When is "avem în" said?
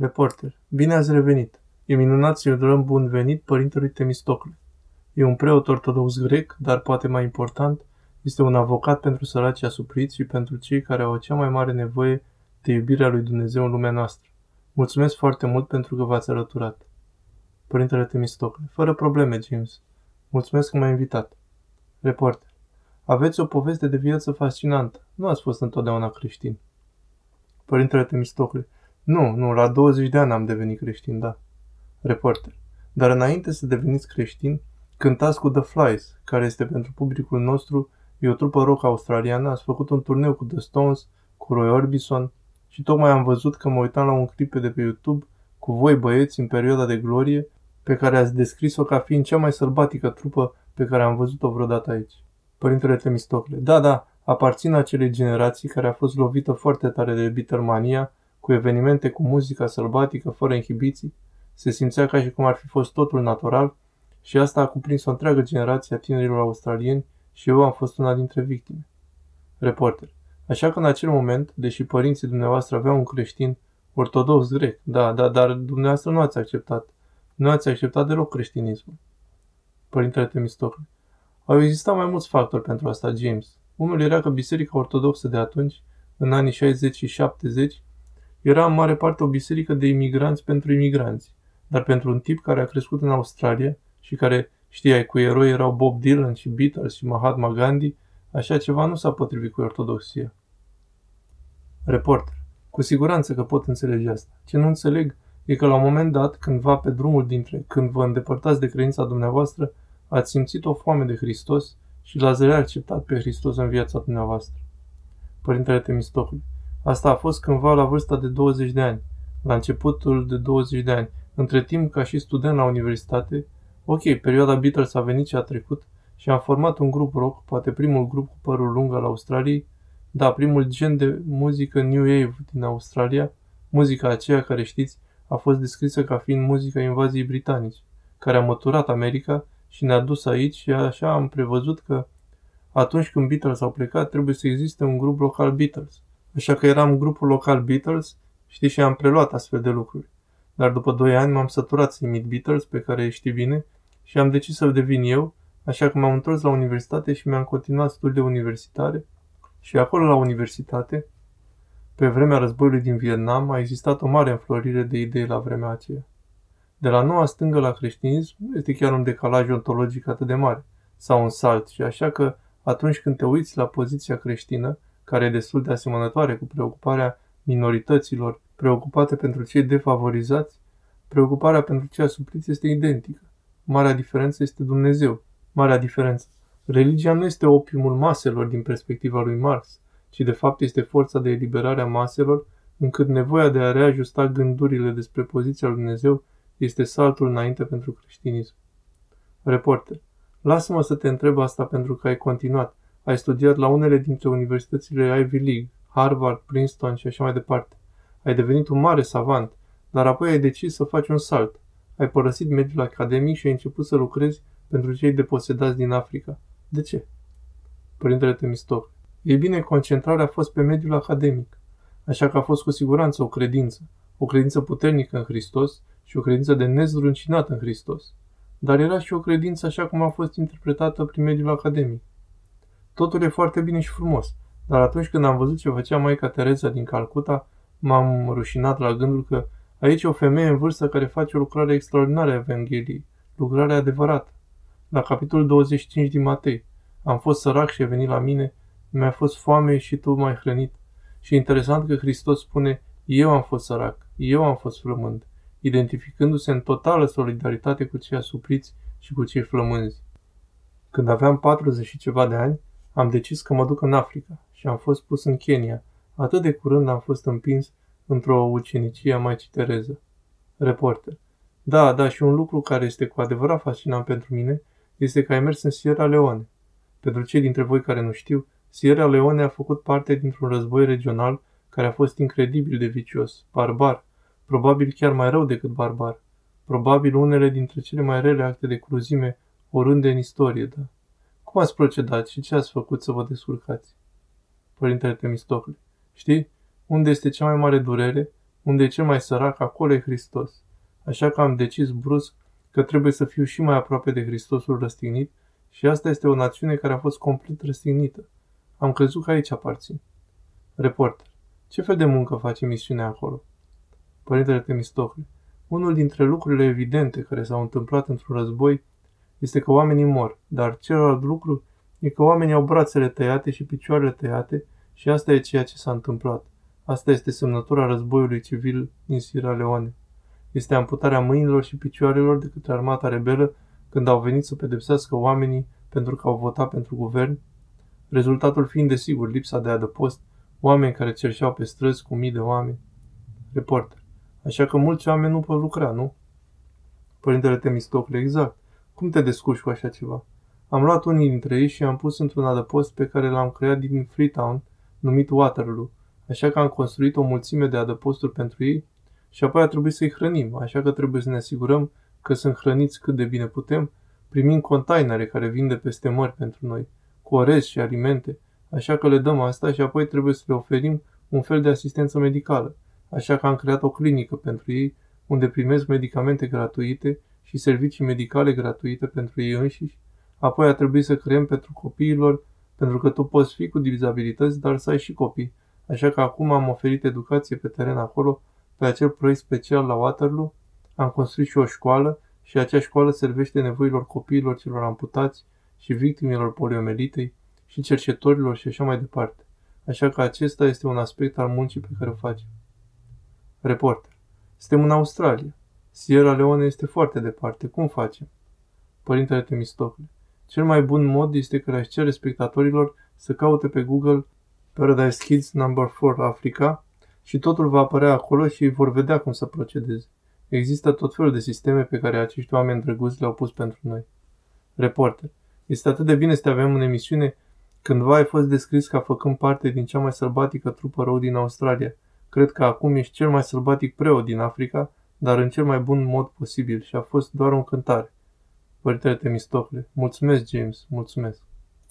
426.48-426.80